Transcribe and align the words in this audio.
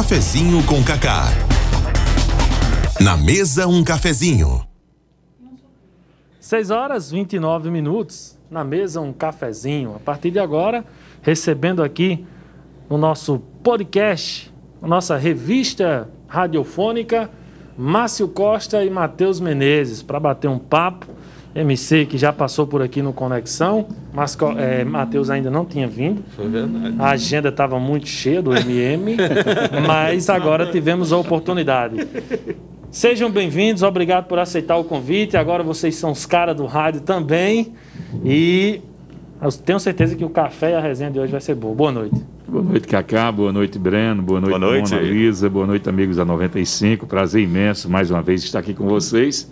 Cafezinho 0.00 0.64
com 0.64 0.82
Cacá. 0.82 1.24
Na 3.02 3.18
mesa 3.18 3.66
um 3.66 3.84
cafezinho. 3.84 4.66
6 6.40 6.70
horas 6.70 7.10
29 7.10 7.70
minutos. 7.70 8.38
Na 8.50 8.64
mesa 8.64 9.02
um 9.02 9.12
cafezinho. 9.12 9.94
A 9.94 9.98
partir 9.98 10.30
de 10.30 10.38
agora, 10.38 10.86
recebendo 11.20 11.82
aqui 11.82 12.26
no 12.88 12.96
nosso 12.96 13.40
podcast, 13.62 14.50
nossa 14.80 15.18
revista 15.18 16.08
radiofônica, 16.26 17.30
Márcio 17.76 18.26
Costa 18.26 18.82
e 18.82 18.88
Matheus 18.88 19.38
Menezes, 19.38 20.02
para 20.02 20.18
bater 20.18 20.48
um 20.48 20.58
papo. 20.58 21.08
MC 21.54 22.06
que 22.06 22.16
já 22.16 22.32
passou 22.32 22.66
por 22.66 22.80
aqui 22.80 23.02
no 23.02 23.12
Conexão, 23.12 23.86
mas 24.12 24.36
é, 24.56 24.84
Matheus 24.84 25.30
ainda 25.30 25.50
não 25.50 25.64
tinha 25.64 25.88
vindo. 25.88 26.22
Foi 26.36 26.48
verdade. 26.48 26.94
A 26.98 27.10
agenda 27.10 27.48
estava 27.48 27.78
muito 27.78 28.08
cheia 28.08 28.40
do 28.40 28.54
MM, 28.54 29.16
mas 29.86 30.30
agora 30.30 30.66
tivemos 30.70 31.12
a 31.12 31.16
oportunidade. 31.16 32.06
Sejam 32.90 33.30
bem-vindos, 33.30 33.82
obrigado 33.82 34.26
por 34.26 34.38
aceitar 34.38 34.76
o 34.76 34.84
convite. 34.84 35.36
Agora 35.36 35.62
vocês 35.62 35.96
são 35.96 36.12
os 36.12 36.26
caras 36.26 36.56
do 36.56 36.66
rádio 36.66 37.00
também. 37.00 37.72
E 38.24 38.80
eu 39.40 39.50
tenho 39.52 39.80
certeza 39.80 40.14
que 40.14 40.24
o 40.24 40.30
café 40.30 40.72
e 40.72 40.74
a 40.74 40.80
resenha 40.80 41.10
de 41.10 41.18
hoje 41.18 41.32
vai 41.32 41.40
ser 41.40 41.54
boa. 41.54 41.74
Boa 41.74 41.92
noite. 41.92 42.20
Boa 42.48 42.64
noite, 42.64 42.88
Cacá. 42.88 43.30
Boa 43.30 43.52
noite, 43.52 43.78
Breno. 43.78 44.22
Boa 44.22 44.40
noite, 44.40 44.58
Boa 44.58 44.58
noite. 44.58 44.92
Mona 44.92 45.02
Lisa. 45.02 45.48
Boa 45.48 45.66
noite, 45.66 45.88
amigos 45.88 46.16
da 46.16 46.24
95. 46.24 47.06
Prazer 47.06 47.42
imenso 47.42 47.88
mais 47.88 48.10
uma 48.10 48.22
vez 48.22 48.42
estar 48.42 48.58
aqui 48.58 48.74
com 48.74 48.88
vocês. 48.88 49.50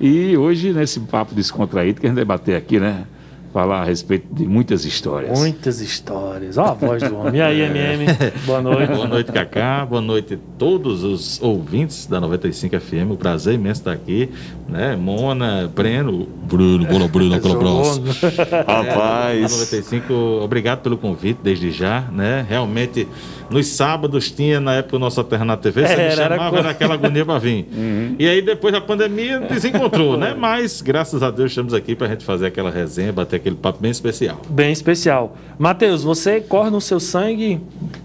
E 0.00 0.36
hoje, 0.36 0.72
nesse 0.72 1.00
papo 1.00 1.34
descontraído 1.34 2.00
que 2.00 2.06
a 2.06 2.08
gente 2.08 2.16
vai 2.16 2.24
bater 2.24 2.54
aqui, 2.56 2.78
né? 2.78 3.04
Falar 3.52 3.80
a 3.80 3.84
respeito 3.84 4.26
de 4.30 4.46
muitas 4.46 4.84
histórias. 4.84 5.36
Muitas 5.36 5.80
histórias. 5.80 6.58
Ó, 6.58 6.66
a 6.66 6.74
voz 6.74 7.02
do 7.02 7.16
homem. 7.16 7.36
E 7.36 7.42
aí, 7.42 7.60
MM? 7.66 8.04
Boa 8.44 8.60
noite. 8.62 8.92
Boa 8.92 9.08
noite, 9.08 9.32
Cacá. 9.32 9.86
Boa 9.86 10.02
noite 10.02 10.34
a 10.34 10.38
todos 10.58 11.02
os 11.02 11.40
ouvintes 11.42 12.06
da 12.06 12.20
95 12.20 12.78
FM. 12.78 13.10
O 13.10 13.16
prazer 13.16 13.54
imenso 13.54 13.80
estar 13.80 13.92
aqui. 13.92 14.28
Né? 14.68 14.94
Mona, 14.96 15.68
Breno. 15.74 16.28
Bruno, 16.46 16.84
bola, 16.86 17.08
Bruno, 17.08 17.34
aquela 17.36 17.54
abraço. 17.54 18.02
Rapaz. 18.66 19.50
95, 19.50 20.12
obrigado 20.44 20.80
pelo 20.82 20.98
convite 20.98 21.40
desde 21.42 21.70
já, 21.70 22.02
né? 22.12 22.44
Realmente, 22.48 23.08
nos 23.50 23.66
sábados 23.68 24.30
tinha, 24.30 24.60
na 24.60 24.74
época, 24.74 24.96
o 24.96 24.98
Nossa 24.98 25.22
Terra 25.24 25.44
na 25.44 25.56
TV, 25.56 25.86
você 25.86 25.92
Era, 25.92 25.96
me 26.02 26.08
era 26.20 26.36
chamava, 26.36 26.50
co- 26.50 26.56
era 26.58 26.70
aquela 26.70 26.94
agonia 26.94 27.24
pra 27.24 27.38
vir. 27.38 27.66
E 28.18 28.28
aí, 28.28 28.42
depois 28.42 28.72
da 28.72 28.80
pandemia, 28.80 29.38
desencontrou, 29.48 30.16
né? 30.16 30.34
Mas, 30.36 30.80
graças 30.82 31.22
a 31.22 31.30
Deus, 31.30 31.50
estamos 31.52 31.72
aqui 31.72 31.94
pra 31.94 32.08
gente 32.08 32.24
fazer 32.24 32.46
aquela 32.46 32.70
resenha, 32.70 33.12
bater 33.12 33.36
aquele 33.36 33.56
papo 33.56 33.80
bem 33.80 33.90
especial. 33.90 34.40
Bem 34.48 34.72
especial. 34.72 35.36
Matheus, 35.58 36.02
você 36.02 36.40
corre 36.40 36.70
no 36.70 36.80
seu 36.80 36.98
sangue 37.00 37.60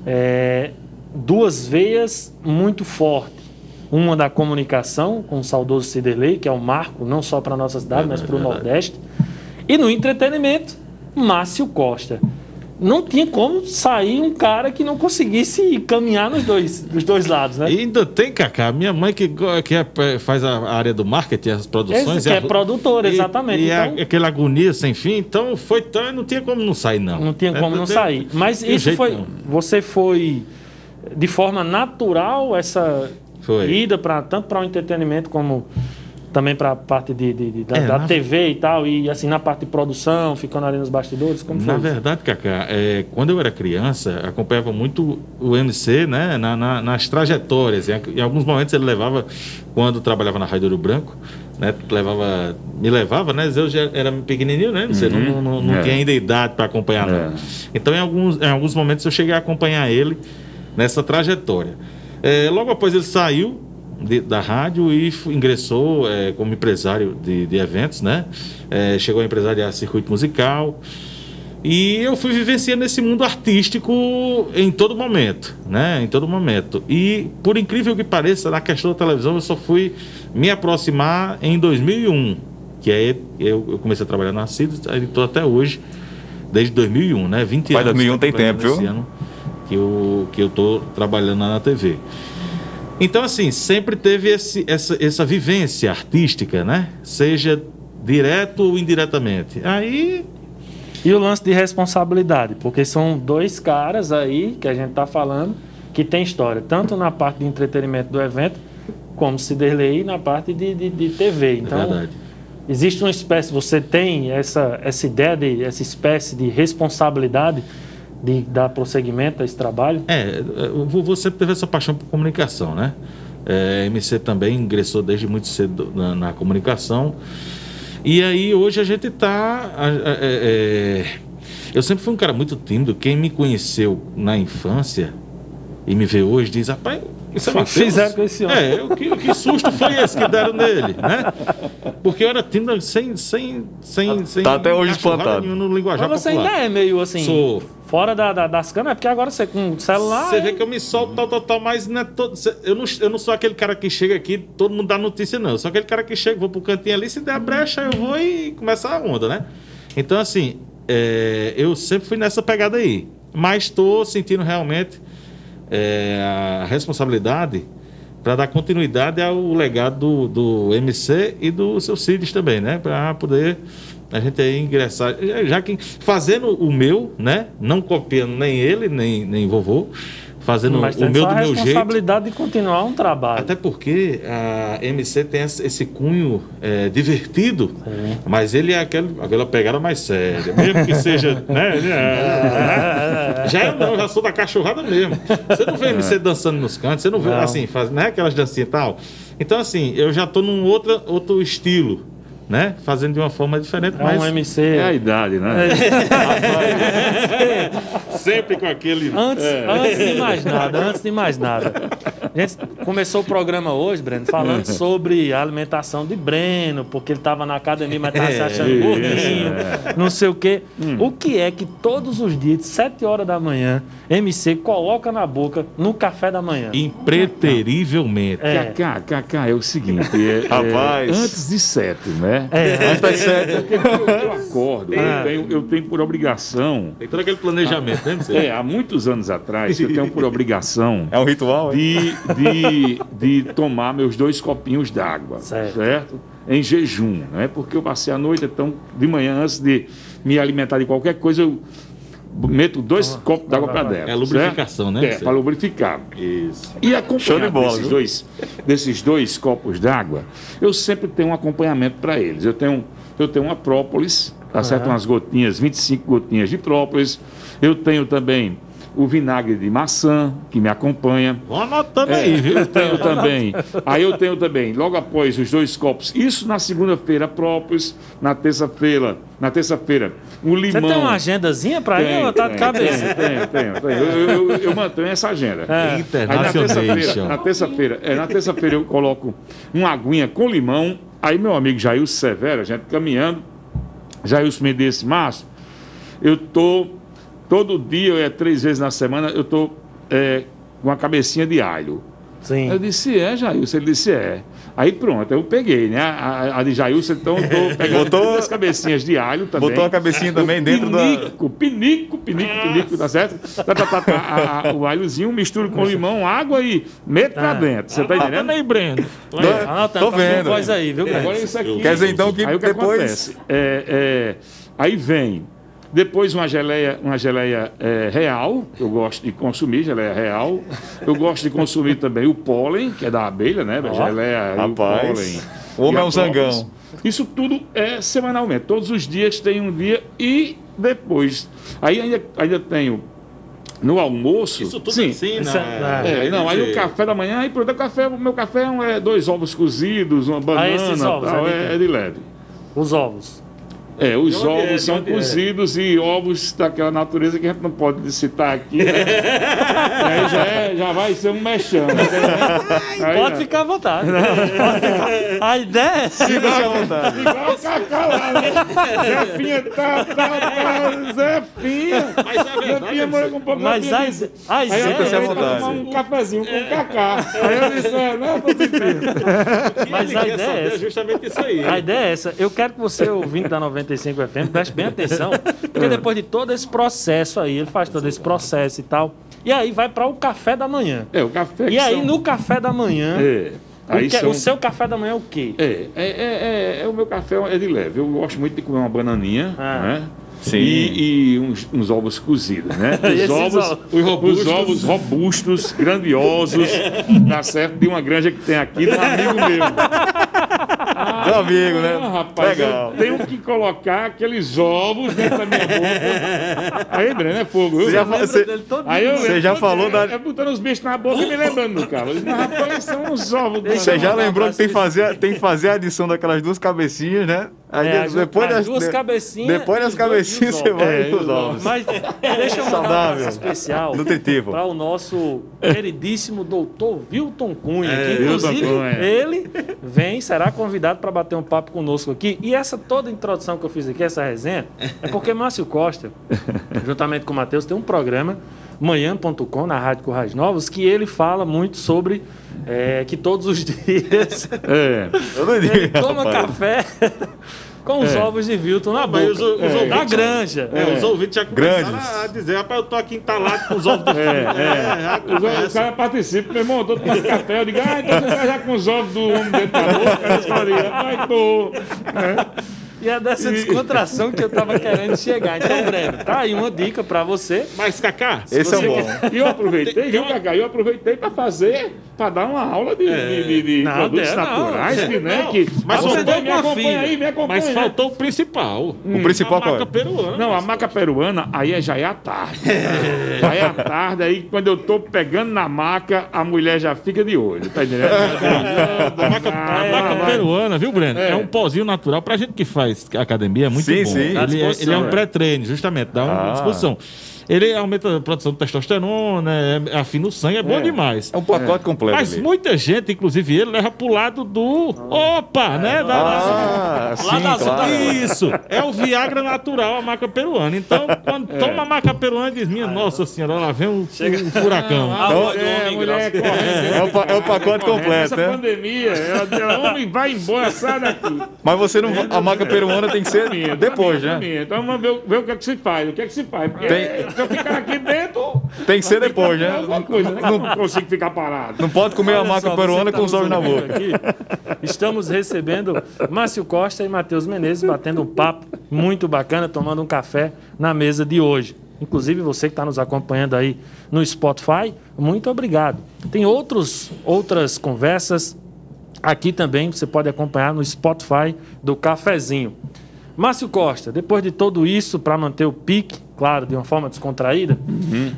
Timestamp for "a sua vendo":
320.08-320.46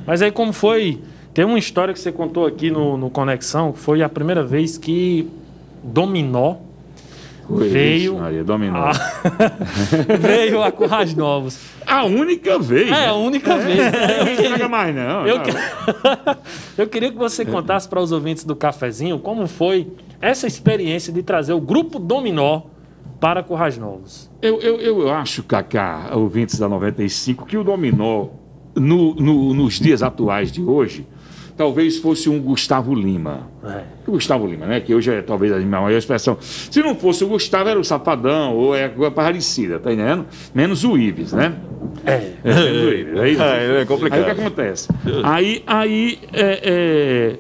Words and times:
mas 0.06 0.22
aí 0.22 0.32
como 0.32 0.54
foi. 0.54 1.00
Tem 1.34 1.44
uma 1.44 1.60
história 1.60 1.94
que 1.94 2.00
você 2.00 2.14
contou 2.14 2.46
aqui 2.46 2.72
no, 2.72 2.96
no 2.98 3.10
Conexão, 3.10 3.74
foi 3.74 4.02
a 4.02 4.08
primeira 4.08 4.42
vez 4.42 4.78
que 4.78 5.28
Dominó 5.84 6.56
Veio- 7.48 8.14
Ixi, 8.14 8.22
Maria, 8.22 8.44
dominou. 8.44 8.82
a... 8.82 8.92
veio 10.20 10.64
a 10.64 10.72
Currais 10.72 11.14
Novos. 11.14 11.60
A 11.86 12.04
única 12.04 12.58
vez. 12.58 12.90
É 12.92 13.06
a 13.08 13.14
única 13.14 13.56
vez. 13.58 13.78
né? 13.78 13.92
Eu 14.20 14.26
Não 14.26 14.36
queria- 14.36 14.68
mais, 14.70 14.96
não. 14.96 15.28
Eu, 15.28 15.42
que- 15.42 15.52
Eu 16.82 16.88
queria 16.88 17.12
que 17.12 17.18
você 17.18 17.46
contasse 17.46 17.88
para 17.88 18.00
os 18.02 18.12
ouvintes 18.12 18.44
do 18.46 18.56
Cafezinho 18.56 19.20
como 19.20 19.46
foi 19.46 19.88
essa 20.20 20.48
experiência 20.48 21.14
de 21.14 21.22
trazer 21.22 21.54
o 21.54 21.62
grupo 21.62 22.00
Dominó 22.00 22.62
para 23.20 23.42
Currais 23.44 23.78
Novos. 23.78 24.30
Eu, 24.42 24.60
eu, 24.60 24.80
eu 24.82 25.10
acho, 25.12 25.44
Cacá, 25.44 26.12
ouvintes 26.14 26.60
da 26.60 26.68
95, 26.70 27.46
que 27.46 27.58
o 27.58 27.64
dominó, 27.64 28.28
no, 28.76 29.16
no- 29.16 29.54
nos 29.54 29.80
dias 29.80 30.04
atuais 30.04 30.52
de 30.52 30.62
hoje, 30.62 31.08
talvez 31.58 31.98
fosse 31.98 32.30
um 32.30 32.40
Gustavo 32.42 32.94
Lima. 32.94 33.48
É. 33.64 33.84
O 34.06 34.12
Gustavo 34.12 34.46
Lima, 34.46 34.66
né? 34.66 34.82
Que 34.82 34.94
hoje 34.94 35.10
é 35.12 35.22
talvez 35.22 35.52
a 35.54 35.58
minha 35.58 35.82
maior 35.82 35.98
expressão. 35.98 36.38
Se 36.42 36.82
não 36.82 36.94
fosse 36.96 37.24
o 37.24 37.28
Gustavo, 37.30 37.70
era 37.70 37.80
o 37.80 37.84
Safadão, 37.84 38.54
ou 38.56 38.76
é 38.76 38.86
a 38.86 39.12
parecida, 39.12 39.80
tá 39.80 39.94
entendendo? 39.94 40.26
Menos 40.54 40.84
o 40.84 40.98
Ives, 40.98 41.32
né? 41.32 41.56
É. 42.06 42.32
É, 42.44 42.54
menos 42.54 42.84
o 42.84 42.94
Ives. 42.94 43.20
Aí, 43.20 43.38
É, 43.40 43.82
é 43.82 43.86
complicado. 43.86 44.20
Aí 44.26 44.32
o 44.32 44.36
que 44.36 44.42
acontece? 44.42 44.90
Aí, 45.24 45.64
aí 45.66 46.20
é, 46.34 46.60
é, 46.64 47.40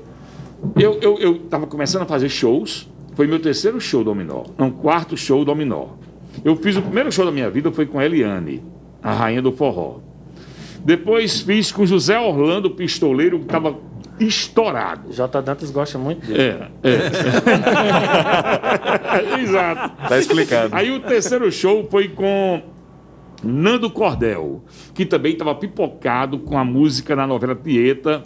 eu, 0.82 0.98
eu, 1.01 1.17
eu 1.20 1.38
tava 1.39 1.67
começando 1.67 2.03
a 2.03 2.05
fazer 2.05 2.29
shows. 2.29 2.89
Foi 3.15 3.25
meu 3.27 3.39
terceiro 3.39 3.79
show 3.79 4.03
dominó. 4.03 4.43
Não, 4.57 4.69
quarto 4.69 5.15
show 5.15 5.43
dominó. 5.45 5.88
Eu 6.43 6.55
fiz 6.57 6.75
o 6.75 6.81
primeiro 6.81 7.12
show 7.12 7.25
da 7.25 7.31
minha 7.31 7.50
vida, 7.50 7.72
foi 7.72 7.86
com 7.86 7.98
a 7.98 8.05
Eliane, 8.05 8.62
a 9.01 9.13
rainha 9.13 9.41
do 9.41 9.51
forró. 9.51 10.00
Depois 10.84 11.41
fiz 11.41 11.72
com 11.72 11.86
José 11.86 12.19
Orlando 12.19 12.69
Pistoleiro, 12.69 13.39
que 13.39 13.45
estava 13.45 13.75
estourado. 14.19 15.12
J. 15.12 15.41
Dantas 15.41 15.72
gosta 15.72 15.98
muito 15.98 16.27
dele. 16.27 16.41
É, 16.41 16.69
é. 16.84 17.10
Exato. 19.41 20.07
Tá 20.07 20.19
explicado. 20.19 20.75
Aí 20.75 20.91
o 20.91 21.00
terceiro 21.00 21.51
show 21.51 21.88
foi 21.89 22.10
com 22.10 22.62
Nando 23.43 23.89
Cordel, 23.89 24.63
que 24.93 25.05
também 25.05 25.34
estava 25.34 25.55
pipocado 25.55 26.39
com 26.39 26.57
a 26.57 26.63
música 26.63 27.15
na 27.15 27.25
novela 27.25 27.55
Tieta. 27.55 28.24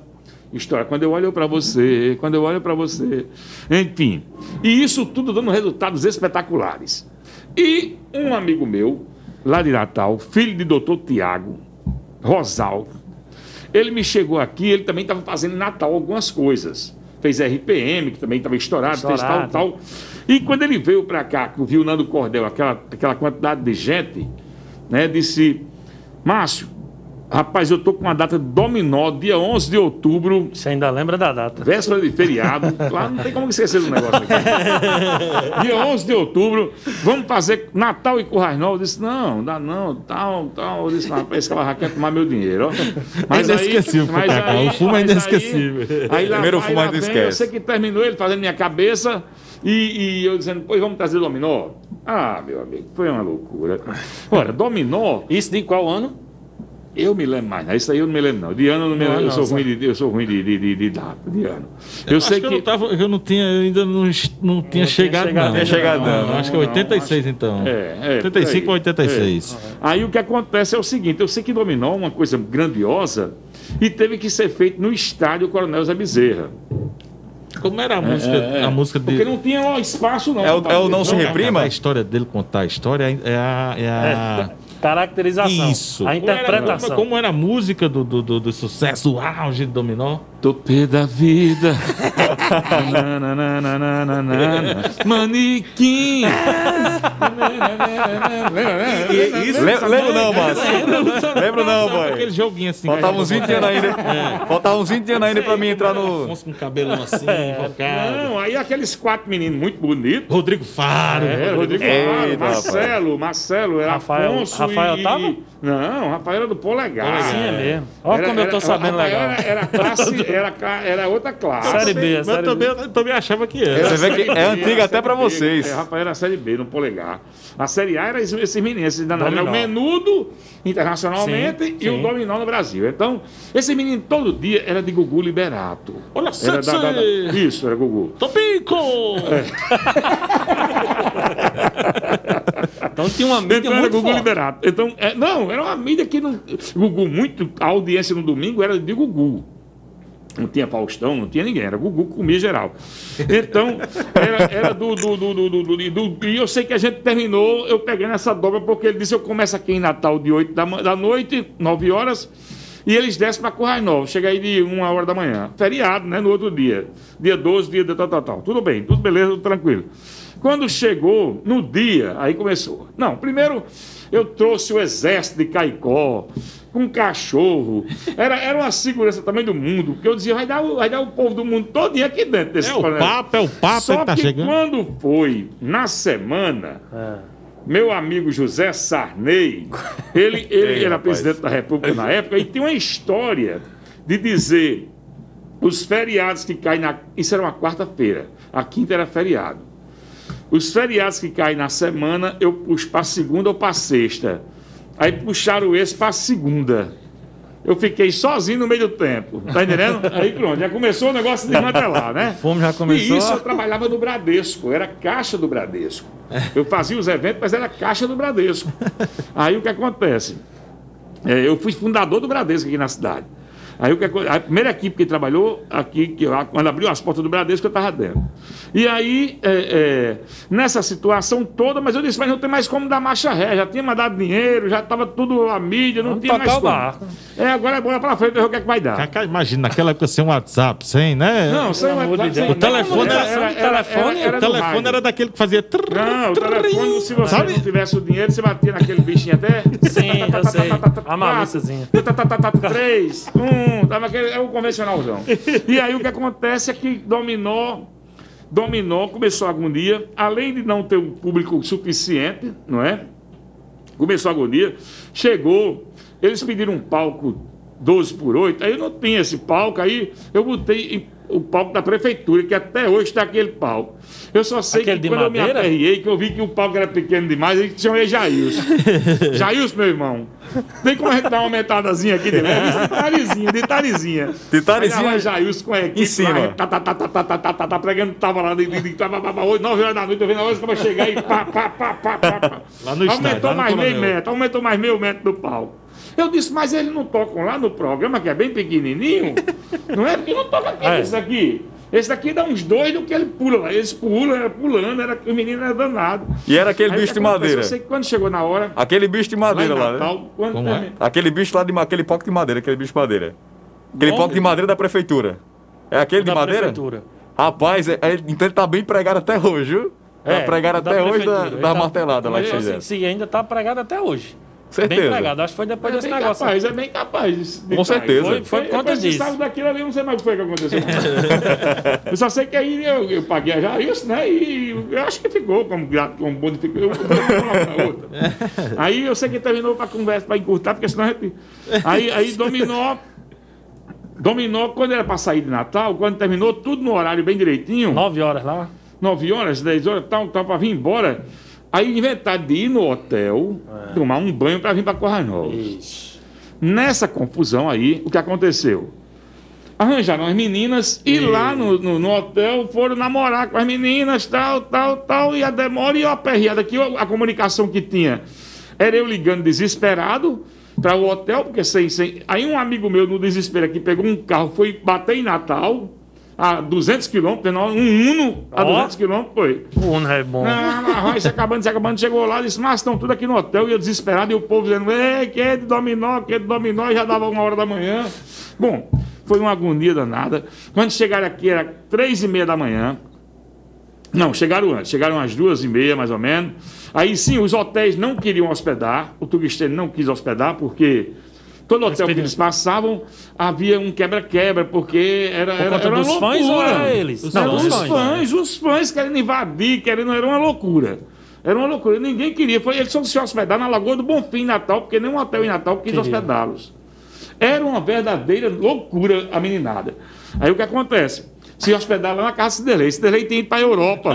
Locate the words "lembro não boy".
101.36-102.14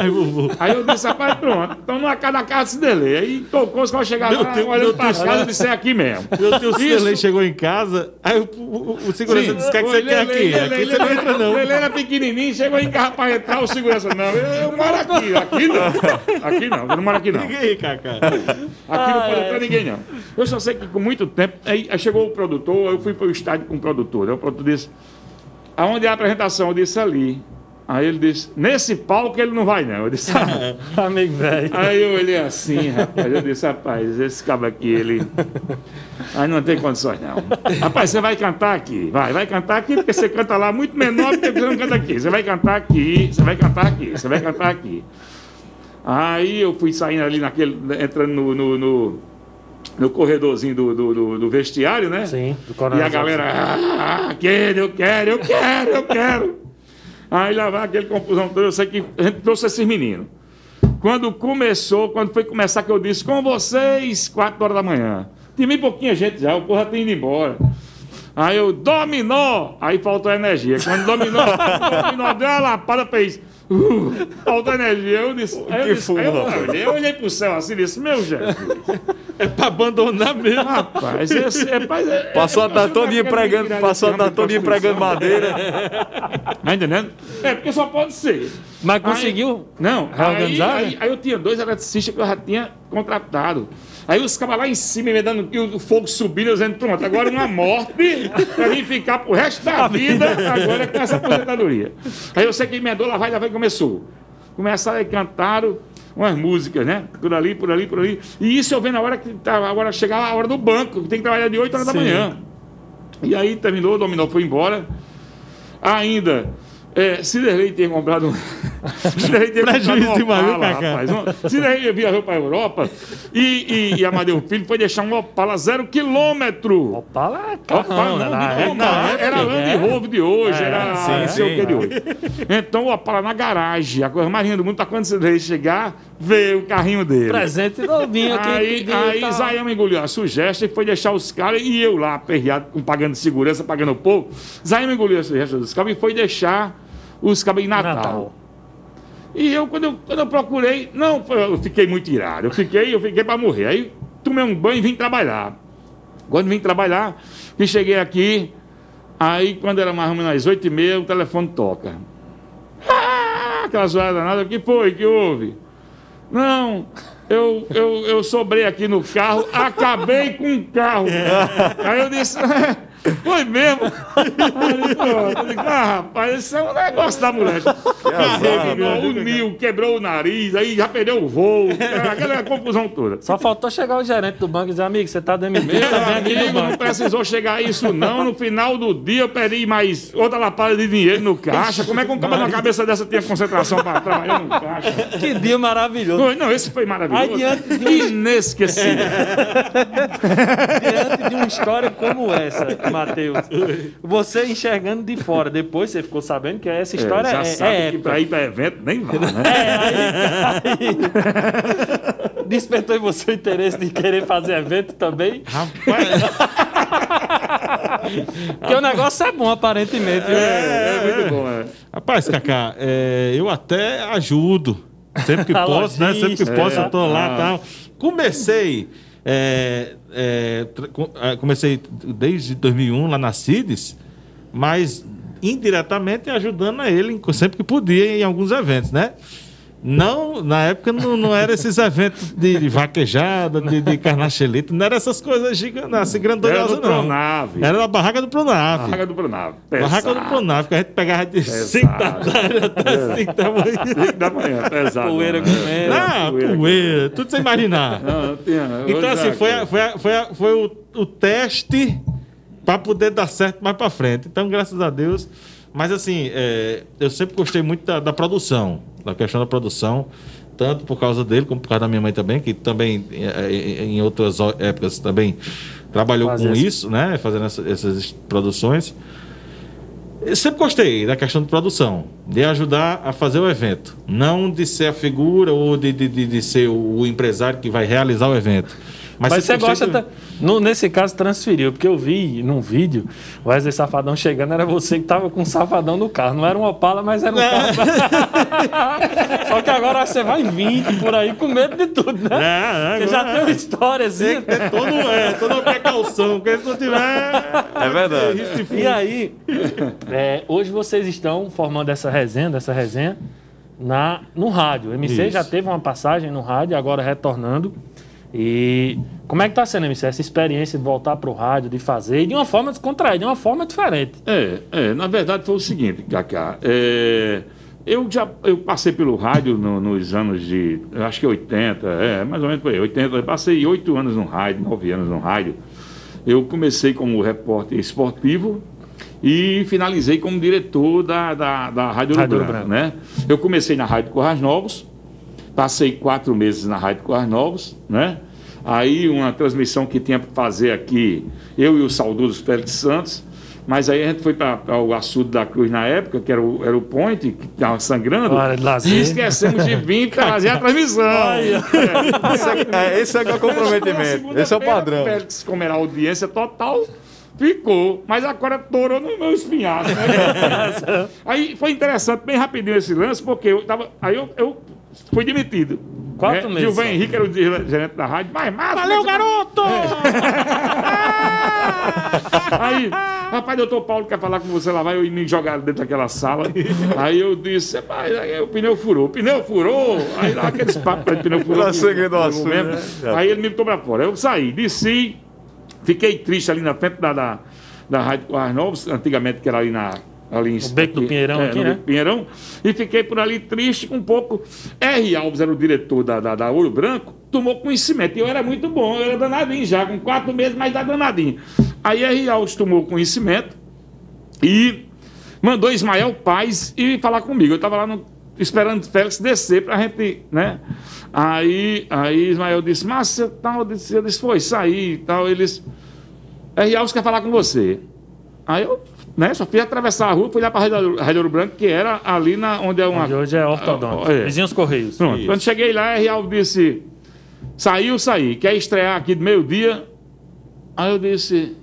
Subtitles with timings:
[0.59, 1.77] Aí, eu disse, rapaz, pronto.
[1.83, 3.17] Então na casa da casa de Cidelei.
[3.19, 5.25] Aí tocou, os caras chegaram Meu lá, Deus, olhando para a Deus.
[5.25, 6.27] casa e disse, é aqui mesmo.
[6.41, 6.73] Meu tio.
[6.75, 9.57] Cidelei chegou em casa, aí o, o, o segurança Sim.
[9.57, 10.33] disse: o que é você quer aqui?
[10.33, 11.53] Lele, Aqui você não entra, não.
[11.55, 15.37] Lele era pequenininho, chegou em casa para entrar, o segurança, não, eu, eu moro aqui,
[15.37, 15.85] aqui não,
[16.49, 18.17] aqui não, eu não moro aqui não, Liga aí, Cacá.
[18.89, 19.99] aqui não pode entrar ninguém não.
[20.37, 23.27] Eu só sei que com muito tempo, aí, aí chegou o produtor, eu fui para
[23.27, 24.89] o estádio com o produtor, aí o produtor disse,
[25.77, 26.69] aonde é a apresentação?
[26.69, 27.43] Eu disse, ali.
[27.87, 30.75] Aí ele disse, nesse palco ele não vai não, eu disse, ah.
[31.05, 31.71] Amigo velho.
[31.75, 35.23] Aí eu olhei assim, rapaz, eu disse, rapaz, esse cabo aqui, ele.
[36.35, 37.45] Aí não tem condições, não.
[37.81, 41.33] Rapaz, você vai cantar aqui, vai, vai cantar aqui, porque você canta lá muito menor
[41.33, 42.19] do que você não canta aqui.
[42.19, 45.05] Você vai cantar aqui, você vai cantar aqui, você vai cantar aqui.
[46.07, 49.19] Aí eu fui saindo ali naquele, entrando no, no, no,
[49.99, 52.27] no corredorzinho do, do, do- do vestiário, né?
[52.27, 56.59] Sim, do E a galera, ah, quero, eu quero, eu quero, eu quero.
[57.31, 60.27] Aí lá vai aquele confusão toda, eu sei que a gente trouxe esses meninos.
[61.01, 65.29] Quando começou, quando foi começar, que eu disse, com vocês, 4 horas da manhã.
[65.57, 67.57] Tinha bem pouquinha gente já, o porra tinha ido embora.
[68.35, 69.75] Aí eu, dominó!
[69.81, 70.77] Aí faltou energia.
[70.83, 71.43] Quando dominou,
[72.03, 73.41] dominó deu uma lapada, fez.
[73.75, 75.21] Uh, faltou energia.
[75.21, 77.77] Eu disse, aí eu, Que disse, aí eu, olhei, eu olhei pro céu assim e
[77.77, 78.57] disse, meu Jesus.
[79.39, 80.63] É pra abandonar mesmo.
[80.63, 84.13] Rapaz, esse, rapaz, é, Passou a é, tarde todinha eu quero pregando, virar passou a
[84.13, 85.15] tarde homem todinha pra pregando solução.
[85.15, 85.55] madeira.
[86.65, 87.11] Tá entendendo?
[87.43, 88.51] É, porque só pode ser.
[88.83, 89.67] Mas Aí- conseguiu?
[89.81, 90.89] não, Reorganizar, aí, né?
[90.91, 93.69] aí, aí eu tinha dois eletricistas que eu já tinha contratado.
[94.07, 97.05] Aí os caras lá em cima me dando que o fogo subindo, eu dizendo, pronto,
[97.05, 97.93] agora uma morte
[98.55, 101.93] pra mim ficar pro resto da vida, agora com essa aposentadoria.
[102.35, 104.05] Aí eu sei que emendou, lá vai, lá vai, começou.
[104.57, 105.79] Começaram e cantaram
[106.17, 107.05] umas músicas, né?
[107.21, 108.21] Por ali, por ali, por ali.
[108.41, 111.09] E isso eu vendo na hora que tava, agora chegar a hora do banco, que
[111.09, 111.99] tem que trabalhar de 8 horas da Sim.
[111.99, 112.39] manhã.
[113.23, 114.87] E aí terminou, dominou, foi embora.
[115.83, 116.55] Ainda,
[116.95, 118.35] é, Ciderley tinha comprado um.
[119.19, 121.11] Ciderley tinha Prejuízo comprado viu, Opala, rapaz.
[121.11, 122.91] Um- Ciderley viajou para a Europa
[123.33, 126.95] e, e, e Amadeu Filho foi deixar um Opala zero quilômetro.
[126.97, 128.25] Opala é Opala, carrão, né?
[128.25, 129.77] não, não, época, não, era Land é.
[129.77, 132.03] Rover de hoje, É, era sim, não sei o sim, que de hoje.
[132.49, 135.97] Então o Opala na garagem, a coisa mais linda do mundo, para quando Ciderley chegar,
[136.21, 137.31] ver o carrinho dele.
[137.31, 138.49] Presente novinho aqui.
[138.49, 139.31] Aí, pediu, aí tá.
[139.33, 143.15] Zayama engoliu a sugestão e foi deixar os caras, e eu lá, aperreado, com pagando
[143.15, 144.33] segurança, pagando pouco.
[144.67, 146.84] Zayama engoliu a sugestão dos caras e foi deixar
[147.31, 147.95] os cabos em Natal.
[147.95, 148.35] Natal.
[149.35, 152.47] E eu quando, eu, quando eu procurei, não, eu fiquei muito irado.
[152.47, 153.67] Eu fiquei, eu fiquei para morrer.
[153.67, 155.59] Aí tomei um banho e vim trabalhar.
[156.29, 157.23] Quando vim trabalhar,
[157.59, 158.53] e cheguei aqui,
[159.19, 161.97] aí quando era mais ou menos às oito e meia, o telefone toca.
[162.89, 164.91] Ah, aquela zoada danada, o que foi?
[164.91, 165.57] O que houve?
[166.31, 166.87] Não,
[167.29, 171.07] eu, eu, eu sobrei aqui no carro, acabei com o carro.
[171.85, 172.39] Aí eu disse,
[173.23, 173.81] foi mesmo?
[173.85, 177.63] Eu digo, ah, rapaz, isso é um negócio da mulher.
[177.63, 181.69] Carregou o nil, quebrou o nariz, aí já perdeu o voo,
[182.11, 183.19] aquela confusão toda.
[183.21, 186.15] Só faltou chegar o gerente do banco e dizer, amigo, você tá demitido Meu também
[186.17, 188.25] aqui do amigo, não precisou chegar a isso não.
[188.25, 191.85] No final do dia eu perdi mais outra lapada de dinheiro no caixa.
[191.85, 194.93] Como é que um cara na cabeça dessa tinha concentração para trabalhar no caixa?
[195.19, 196.23] Que dia maravilhoso.
[196.23, 197.31] Foi, Não, esse foi maravilhoso.
[197.33, 199.05] Aí, diante de um- Inesquecível.
[200.81, 203.39] Diante de uma história como essa, Matheus,
[204.03, 207.91] você enxergando de fora, depois você ficou sabendo que essa história já é, sabe é
[207.91, 209.43] que para ir para evento nem vá, né?
[209.45, 209.95] É, aí,
[210.81, 210.97] aí
[212.47, 215.43] despertou em você o interesse de querer fazer evento também?
[215.47, 216.23] Rapaz,
[218.61, 220.31] Porque o negócio é bom, aparentemente.
[220.31, 221.65] É, é muito bom, é.
[221.93, 224.85] rapaz, Cacá, é, eu até ajudo.
[225.25, 226.13] Sempre que posso, né?
[226.15, 227.35] Sempre que posso, eu tô lá Ah.
[227.35, 227.63] e tal.
[227.99, 228.89] Comecei.
[229.25, 230.67] É, é,
[231.23, 233.97] é, comecei desde 2001 lá na CIDES,
[234.53, 235.05] mas
[235.43, 239.13] indiretamente ajudando a ele em- sempre que podia em alguns eventos, né?
[239.87, 244.97] Não, na época não, não era esses eventos de, vaquejada, de, de carnachelito, não era
[244.97, 246.19] essas coisas gigantes, assim,
[246.77, 247.01] do não.
[247.01, 247.63] Pronave.
[247.63, 248.85] Era da barraca do Pronave.
[248.85, 249.57] Barraca do Pronave.
[249.71, 250.29] Barraca do Pesado.
[250.31, 252.33] Pronave, que a gente pegava de 5 da Pesado.
[252.33, 253.65] tarde até 5 da manhã.
[253.87, 255.09] Cinco da manhã, pesado.
[255.11, 255.47] Poeira né?
[255.47, 255.93] comendo.
[255.95, 256.57] Ah, poeira.
[256.57, 258.01] poeira, tudo sem imaginar.
[258.03, 258.67] Não, não tinha.
[258.67, 260.71] vou Então, assim, uma foi, a- foi, a- foi, a- foi o,
[261.03, 262.01] o teste
[262.65, 264.29] para poder dar certo mais para frente.
[264.29, 265.29] Então, graças a Deus.
[265.75, 270.07] Mas, assim, é, eu sempre gostei muito da, da produção, da questão da produção,
[270.57, 273.85] tanto por causa dele, como por causa da minha mãe também, que também, é, é,
[273.85, 275.37] em outras épocas, também
[275.93, 277.19] trabalhou com essa- isso, né?
[277.19, 278.95] Fazendo essa- essas produções.
[280.25, 283.95] Eu sempre gostei da questão de produção, de ajudar a fazer o evento.
[284.09, 287.85] Não de ser a figura ou de, de, de, de ser o empresário que vai
[287.85, 288.75] realizar o evento.
[289.19, 289.87] Mas, Mas você gosta.
[289.89, 290.05] ta-
[290.41, 293.07] no- nesse caso, transferiu, porque eu vi num vídeo
[293.45, 296.35] o Wesley Safadão chegando, era você que tava com um safadão no carro.
[296.35, 297.75] Não era um Opala, mas era um carro.
[299.49, 302.37] Só que agora você vai 20 por aí com medo de tudo, né?
[302.41, 304.41] É, Porque já agora- tem uma história assim.
[304.43, 306.97] Tem que todo, é, toda uma precaução, porque se não tiver.
[307.75, 308.45] É verdade.
[308.73, 309.35] E aí,
[310.11, 313.17] é, hoje vocês estão formando essa resenha, dessa resenha,
[313.79, 314.91] na, no rádio.
[314.91, 315.31] O MC Isso.
[315.31, 317.75] já teve uma passagem no rádio, agora retornando.
[318.37, 322.23] E como é que tá sendo, MC, essa experiência de voltar pro rádio, de fazer,
[322.23, 324.13] e de uma forma descontraída, de uma forma diferente.
[324.27, 326.59] É, é, na verdade foi o seguinte, Cacá.
[326.63, 327.43] é,
[327.87, 332.43] eu já eu passei pelo rádio no- nos anos de, acho que 80, é, mais
[332.43, 333.15] ou menos por aí, 80.
[333.17, 335.55] Eu passei oito anos no rádio, nove anos no rádio.
[336.27, 338.63] Eu comecei como repórter esportivo
[339.23, 342.69] e finalizei como diretor da, da, da Rádio Rádio Branco.
[342.69, 342.95] né?
[343.29, 344.87] Eu comecei na Rádio Corrais Novos,
[345.55, 348.19] passei quatro meses na Rádio Corrais Novos, né?
[348.65, 353.23] Aí uma transmissão que tinha para fazer aqui, eu e o saudoso Félix Santos,
[353.67, 356.65] mas aí a gente foi para o açude da Cruz na época, que era o,
[356.65, 358.93] era o Point, que estava sangrando, Hora de lazer.
[358.93, 361.05] e esquecemos de vir para fazer a transmissão.
[362.35, 364.39] Esse é, é, esse é é o comprometimento.
[364.39, 365.05] Esse é o padrão.
[365.05, 366.87] Félix, como era audiência total,
[367.39, 368.05] ficou.
[368.07, 369.91] Mas agora torou no meu espinhaço.
[369.95, 371.09] Né?
[371.25, 373.89] aí foi interessante, bem rapidinho esse lance, porque eu tava.
[374.01, 374.59] Aí eu, eu
[375.13, 375.79] fui demitido.
[376.17, 376.89] Quatro meses Gilvan só.
[376.89, 378.31] Henrique era o gerente da rádio.
[378.33, 379.63] Mas, mas, Valeu, garoto!
[382.59, 382.89] Aí,
[383.31, 386.47] rapaz, doutor Paulo quer falar com você lá, vai eu me jogar dentro daquela sala.
[386.97, 389.07] Aí eu disse, rapaz, aí o pneu furou.
[389.07, 389.99] O pneu furou.
[390.19, 391.73] Aí lá aqueles papos de pneu furou.
[391.73, 392.79] Segredo do Eu assunto, né?
[393.15, 394.05] Aí ele me botou pra fora.
[394.05, 395.17] Eu saí, desci,
[395.83, 397.39] fiquei triste ali na frente da, da,
[397.89, 399.95] da Rádio Corrais Novos, antigamente que era ali na.
[400.31, 401.79] Ali em, O Beco do Pinheirão é, aqui, né?
[401.87, 402.27] Pinheirão,
[402.65, 404.43] e fiquei por ali triste com um pouco.
[404.81, 405.15] R.
[405.17, 408.17] Alves era o diretor da, da, da Ouro Branco, tomou conhecimento.
[408.17, 411.39] E eu era muito bom, eu era danadinho já, com quatro meses, mas era danadinho.
[411.83, 412.29] Aí R.
[412.29, 413.57] Alves tomou conhecimento
[414.43, 414.87] e
[415.41, 417.53] mandou Ismael Paz ir falar comigo.
[417.53, 418.05] Eu estava lá no-
[418.39, 420.59] esperando o Félix descer para a gente, né?
[421.13, 425.29] Aí, aí Ismael disse, Márcia, tal, eu disse, eu disse, foi, saí e tal.
[425.29, 425.63] Eles,
[426.57, 426.75] R.
[426.77, 427.79] Alves quer falar com você.
[428.47, 428.81] Aí eu,
[429.17, 432.01] né, só fui atravessar a rua, fui lá para a Rádio Ouro Branco, que era
[432.05, 433.05] ali na, onde é uma...
[433.05, 434.11] Onde hoje é ortodonte.
[434.11, 434.25] Ah, é.
[434.25, 434.97] Vizinhos Correios.
[434.97, 435.19] Pronto.
[435.19, 435.27] Isso.
[435.27, 436.09] Quando cheguei lá, R.
[436.09, 436.83] Alves disse:
[437.57, 438.35] saiu, saí.
[438.37, 439.85] Quer estrear aqui de meio-dia?
[440.77, 441.57] Aí eu disse: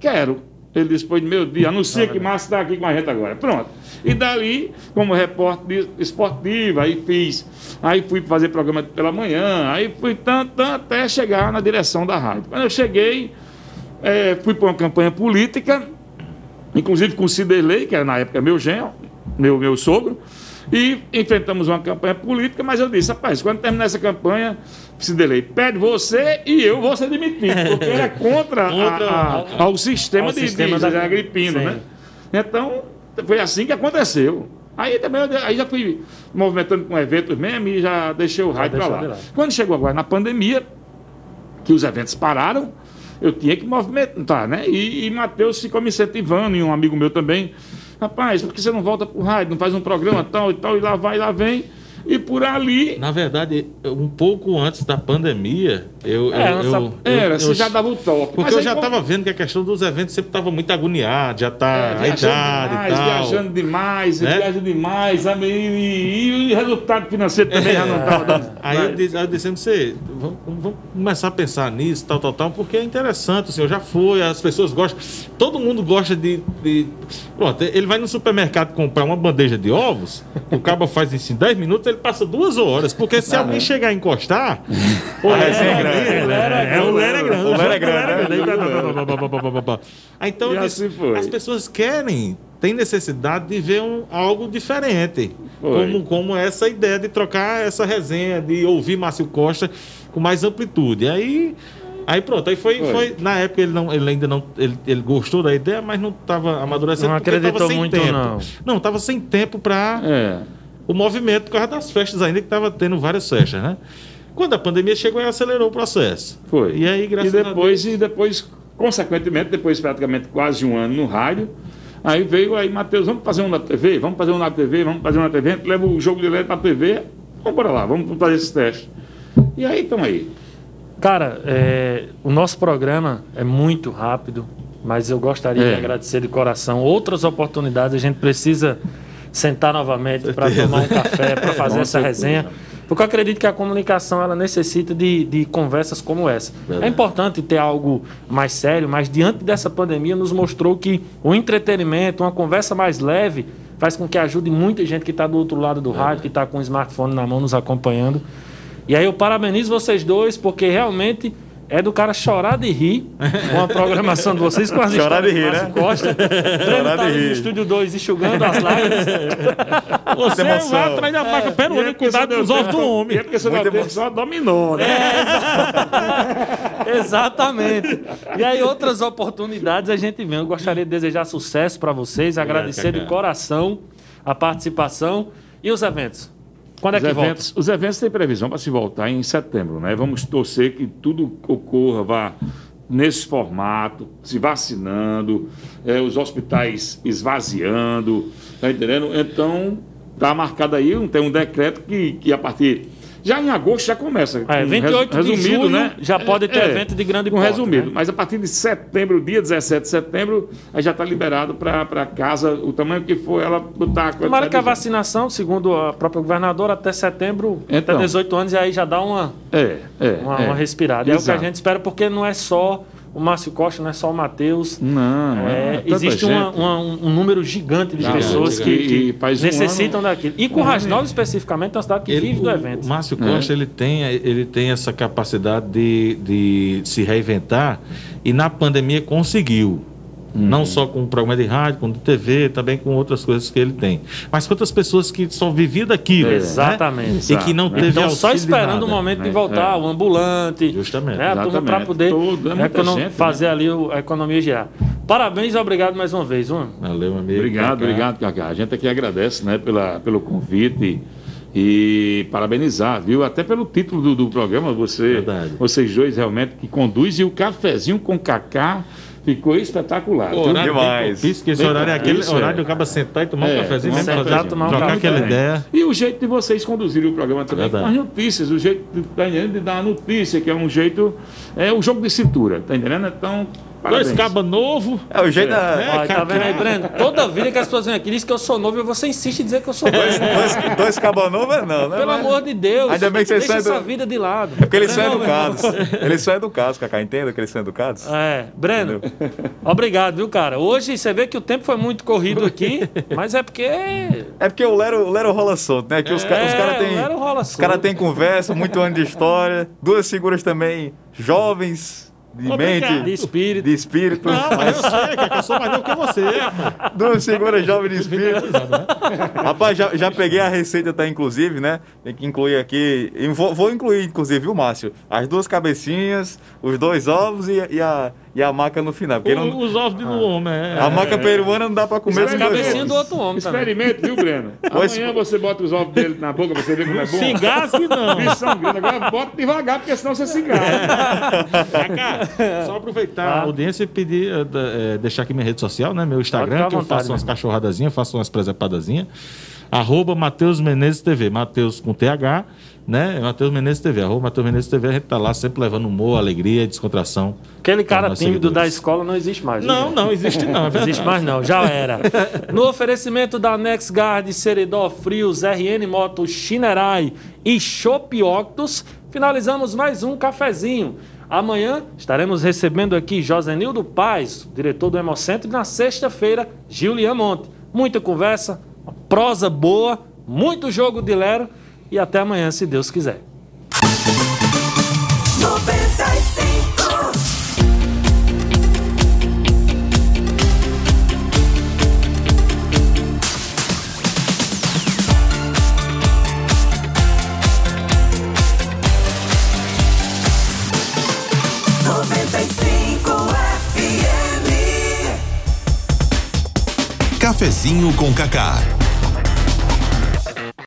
[0.00, 0.42] quero.
[0.74, 3.36] Ele disse: pois de meio-dia, anuncia que Márcio está aqui com a gente agora.
[3.36, 3.68] Pronto.
[4.04, 7.46] E dali, como repórter esportivo, aí fiz.
[7.82, 12.16] Aí fui fazer programa pela manhã, aí fui tanto, tanto, até chegar na direção da
[12.18, 12.44] rádio.
[12.48, 13.32] Quando eu cheguei,
[14.02, 15.88] eh, fui para uma campanha política,
[16.76, 18.90] inclusive com o Ciderley, que era na época meu genro,
[19.36, 20.20] meu, meu sogro,
[20.72, 24.56] e enfrentamos uma campanha política, mas eu disse, rapaz, quando terminar essa campanha,
[24.98, 29.62] Ciderley, pede você e eu vou ser demitido, porque era contra, a- Contra a- ao-
[29.62, 31.78] ao sistema ao de, sistema de, da- de Agripino, né?
[32.32, 32.82] Então,
[33.26, 34.48] foi assim que aconteceu.
[34.76, 36.02] Aí também aí já fui
[36.34, 39.16] movimentando com eventos mesmo e já deixei o rádio para lá.
[39.34, 40.66] Quando chegou agora na pandemia,
[41.64, 42.72] que os eventos pararam,
[43.20, 44.68] eu tinha que movimentar, né?
[44.68, 47.52] E, e Matheus ficou me incentivando, e um amigo meu também.
[48.00, 50.76] Rapaz, por que você não volta pro rádio, não faz um programa tal e tal,
[50.76, 51.64] e lá vai, lá vem.
[52.04, 52.98] E por ali.
[52.98, 56.34] Na verdade, um pouco antes da pandemia, eu.
[56.34, 58.34] É, eu, eu- Era, eu- você eu- já dava o toque.
[58.34, 60.70] Porque eu aí, já como- estava vendo que a questão dos eventos sempre estava muito
[60.72, 63.04] agoniado, já tá É, a idade demais, e tal.
[63.04, 64.36] viajando demais, Né?
[64.38, 65.26] viaja demais?
[65.26, 68.50] E, e- e o resultado financeiro também já não estava dando.
[68.62, 72.32] Aí eu disse, aí eu disse, você, vamos, vamos começar a pensar nisso, tal, tal,
[72.32, 74.98] tal, porque é interessante, o senhor já foi, as pessoas gostam,
[75.38, 76.86] todo mundo gosta de, de-
[77.36, 81.36] Pronto, ele vai no supermercado comprar uma bandeja de ovos, o cabo faz isso em
[81.36, 84.60] 10 minutos, ele passa duas horas, porque se alguém chegar a encostar...
[85.20, 85.95] Pô, A resenha é grande.
[85.96, 87.46] É, é, é, o Lera grande.
[87.46, 88.34] O Lera grande.
[90.20, 95.30] Então, assim as pessoas querem tem necessidade de ver algo diferente.
[96.08, 99.70] Como, essa ideia de trocar essa resenha, de ouvir Márcio Costa
[100.12, 101.08] com mais amplitude.
[101.08, 101.54] Aí,
[102.06, 102.92] aí pronto, aí foi, foi.
[102.92, 104.42] foi na época ele, não, ele ainda não.
[104.56, 107.08] Ele, ele gostou da ideia, mas não estava amadurecendo.
[107.08, 108.12] Não acreditou muito, tempo.
[108.12, 108.38] não.
[108.64, 110.38] Não, estava sem tempo para é.
[110.86, 113.76] o movimento por causa das festas ainda, que estava tendo várias festas, né?
[114.36, 116.38] Quando a pandemia chegou, aí acelerou o processo.
[116.46, 116.76] Foi.
[116.76, 121.06] E aí, graças e a depois, E depois, consequentemente, depois praticamente quase um ano no
[121.06, 121.48] rádio,
[122.04, 123.98] aí veio aí, Matheus, vamos fazer um na TV?
[123.98, 126.20] Vamos fazer um na TV, vamos fazer um na TV, a gente leva o jogo
[126.20, 127.02] de leite para a TV,
[127.42, 128.90] vamos para lá, vamos fazer esse teste.
[129.56, 130.30] E aí, estamos aí.
[131.00, 134.46] Cara, é, o nosso programa é muito rápido.
[134.84, 135.70] mas eu gostaria É.
[135.72, 136.78] de agradecer de coração.
[136.80, 138.78] Outras oportunidades a gente precisa
[139.32, 142.46] sentar novamente para tomar um café, para fazer essa resenha.
[142.88, 146.52] Porque eu acredito que a comunicação ela necessita de, de conversas como essa.
[146.80, 152.22] É importante ter algo mais sério, mas diante dessa pandemia nos mostrou que o entretenimento,
[152.22, 153.46] uma conversa mais leve,
[153.78, 156.46] faz com que ajude muita gente que está do outro lado do rádio, que está
[156.46, 158.22] com o smartphone na mão nos acompanhando.
[158.88, 161.32] E aí eu parabenizo vocês dois, porque realmente
[161.68, 163.06] é do cara chorar de rir
[163.52, 165.70] com a programação de vocês, com as Chorar de rir, né?
[165.74, 166.14] Costa.
[166.14, 167.32] Breno tá de ali no rir.
[167.32, 169.06] estúdio 2 enxugando as lágrimas.
[170.16, 170.58] Você vai
[170.92, 173.18] atrás da máquina peruana, cuidado com os ovos do homem.
[173.18, 174.86] é porque você não Muita só dominou, né?
[176.98, 178.00] Exatamente.
[178.38, 180.38] E aí, outras oportunidades a gente vem.
[180.38, 183.80] Eu gostaria de desejar sucesso para vocês, agradecer de coração
[184.24, 185.28] a participação
[185.62, 186.35] e os eventos.
[186.80, 187.30] Quando é Os que volta?
[187.30, 189.94] eventos, os eventos têm previsão para se voltar em setembro, né?
[189.96, 192.32] Vamos torcer que tudo ocorra, vá
[192.88, 195.48] nesse formato, se vacinando,
[195.84, 199.10] eh, os hospitais esvaziando, tá entendendo?
[199.14, 199.78] Então,
[200.18, 202.88] tá marcado aí, tem um decreto que, que a partir.
[203.26, 204.44] Já em agosto já começa.
[204.46, 205.92] É, com 28 de resumido, julho né?
[205.98, 207.86] já pode ter É, evento de grande com porte, resumido.
[207.86, 207.92] né?
[207.92, 212.52] Mas a partir de setembro, dia 17 de setembro, aí já está liberado para casa,
[212.54, 216.22] o tamanho que for, ela botar a Tomara que a de- vacinação, segundo a própria
[216.22, 217.96] governadora, até setembro, Então.
[217.96, 220.10] até 18 anos, e aí já dá uma, É, é.
[220.22, 220.46] uma, é.
[220.46, 221.08] uma respirada.
[221.10, 222.84] E é o que a gente espera, porque não é só
[223.16, 224.78] o Márcio Costa, não é só o Matheus.
[224.78, 228.88] Não, É, é, existe uma- uma- um número gigante de Gigante, pessoas que, gigante.
[228.88, 230.34] que E faz um necessitam ano- daquilo.
[230.36, 232.84] E com Rasnov, especificamente, é uma cidade que vive do evento.
[232.84, 237.80] O Márcio Costa ele, tem, ele tem essa capacidade de, de se reinventar
[238.24, 239.80] e na pandemia conseguiu.
[240.34, 243.58] Não só com o programa de rádio, com de TV, também com outras coisas que
[243.58, 244.02] ele tem.
[244.30, 246.28] Mas quantas pessoas que só viviam daquilo.
[246.28, 246.36] né?
[246.36, 247.32] Exatamente.
[247.32, 248.84] E que não teve Então, só esperando nada.
[248.84, 249.80] o momento de É, voltar, é.
[249.80, 250.70] o ambulante.
[250.72, 251.16] Justamente.
[251.18, 251.34] Né,
[251.64, 253.10] para poder Tudo, é econo- gente, né?
[253.10, 254.68] fazer ali o- a economia girar.
[255.06, 256.66] Parabéns e obrigado mais uma vez, viu?
[256.80, 257.38] Valeu, meu amigo.
[257.38, 257.84] Obrigado, Cacá.
[257.84, 258.46] obrigado, Cacá.
[258.48, 261.00] A gente aqui agradece né, pela, pelo convite
[261.54, 263.24] e parabenizar, viu?
[263.24, 265.52] Até pelo título do, do programa, você, Verdade.
[265.58, 268.84] vocês dois realmente que conduzem o cafezinho com Cacá
[269.26, 270.32] ficou espetacular.
[270.32, 270.50] O viu?
[270.50, 271.20] horário Demais.
[271.20, 272.62] propício, que esse Bem horário é aquele propício, horário é.
[272.62, 274.96] do cara sentar e tomar É, um cafezinho, um mesmo fazer- tomar um trocar café.
[274.96, 275.66] aquela ideia.
[275.72, 277.98] E o jeito de vocês conduzirem o programa também com Verdade.
[277.98, 281.12] as notícias, o jeito de, tá de dar a notícia, que é um jeito.
[281.56, 283.08] É o jogo de cintura, tá entendendo?
[283.08, 283.46] Então,
[283.86, 284.06] parabéns.
[284.08, 285.00] Dois cabas novo.
[285.10, 285.80] É o jeito da.
[285.82, 286.88] É, Olha, tá vendo aí, Breno?
[286.98, 289.40] Toda vida que as pessoas vêm aqui dizem que eu sou novo e você insiste
[289.40, 290.02] em dizer que eu sou novo.
[290.04, 291.96] Dois, dois cabanovas, não, né?
[291.96, 292.90] Pelo Mas- amor de Deus.
[292.92, 294.52] Ainda bem que vocês Deixa são essa vida de lado.
[294.56, 295.62] É porque eles são Breno, educados.
[296.00, 297.00] Eles são educados, Cacá.
[297.00, 298.06] Entenda que eles são educados?
[298.10, 299.00] É, Breno,
[299.64, 300.58] obrigado, viu, cara?
[300.58, 303.62] Hoje você vê que o tempo foi muito corrido aqui, mas é porque.
[303.62, 306.02] É porque o Lero, o Lero rola solto, né?
[306.02, 306.96] Que os, ca- os É, caras o têm.
[306.96, 309.68] Lero rola Os caras têm conversa, muito ano de história.
[309.82, 312.05] Duas figuras também jovens,
[312.36, 313.64] de mente, De espírito.
[313.64, 314.28] de espírito.
[314.28, 316.22] Não, mas eu sei, Cacá, eu sou mais novo que você.
[316.94, 318.46] Duas figuras jovens de espírito.
[319.34, 321.06] Rapaz, já, já peguei a receita, tá?
[321.06, 321.80] Inclusive, né?
[322.04, 323.12] Tem que incluir aqui.
[323.34, 324.92] Vou, vou incluir, inclusive, viu, Márcio?
[325.08, 329.20] As duas cabecinhas, os dois ovos e, e a, e a maca no final.
[329.20, 330.52] Porque O- não- Os ovos de do homem.
[330.52, 330.78] é.
[330.78, 332.88] a maca peruana não dá pra comer As os dois cabecinhas ovos.
[332.88, 333.60] do outro homem também.
[333.62, 334.52] Experimente, viu, Breno?
[334.70, 337.18] Pois- Amanhã você bota os ovos dele na boca pra você ver como é bom.
[337.18, 338.16] Se engasgue, não.
[338.16, 338.84] Bicho são grandes.
[338.84, 341.46] Agora bota devagar, porque senão você se engasga.
[341.72, 342.28] Cacá,
[342.66, 346.04] só aproveitar a audiência e pedir, eh, deixar aqui minha rede social, né?
[346.04, 347.32] Meu Instagram, que eu faço umas meu.
[347.34, 349.06] cachorradazinhas, faço umas presepadazinhas.
[349.70, 351.28] Arroba Matheus Menezes TV.
[351.30, 352.44] Matheus com TH,
[352.86, 353.18] né?
[353.20, 354.02] Matheus Menezes TV.
[354.02, 354.88] Arroba Matheus Menezes TV.
[354.88, 357.36] A gente tá lá sempre levando humor, alegria descontração.
[357.58, 358.74] Aquele cara tímido da seguidores.
[358.74, 359.64] escola não existe mais.
[359.64, 360.66] viu, Não, não, existe não.
[360.66, 362.00] É Não existe mais não, já era.
[362.52, 367.12] No oferecimento da NexGuard, Seridó Frios, RN Motos, Chinerai
[367.44, 370.96] e Shop Octus, finalizamos mais um cafezinho.
[371.28, 377.50] Amanhã estaremos recebendo aqui Josenildo Paz, diretor do Hemocentro, e na sexta-feira, Gilian Monte.
[377.72, 378.60] Muita conversa,
[379.08, 381.48] prosa boa, muito jogo de lero
[381.90, 383.22] e até amanhã, se Deus quiser.
[407.36, 408.85] Cafezinho com Cacá.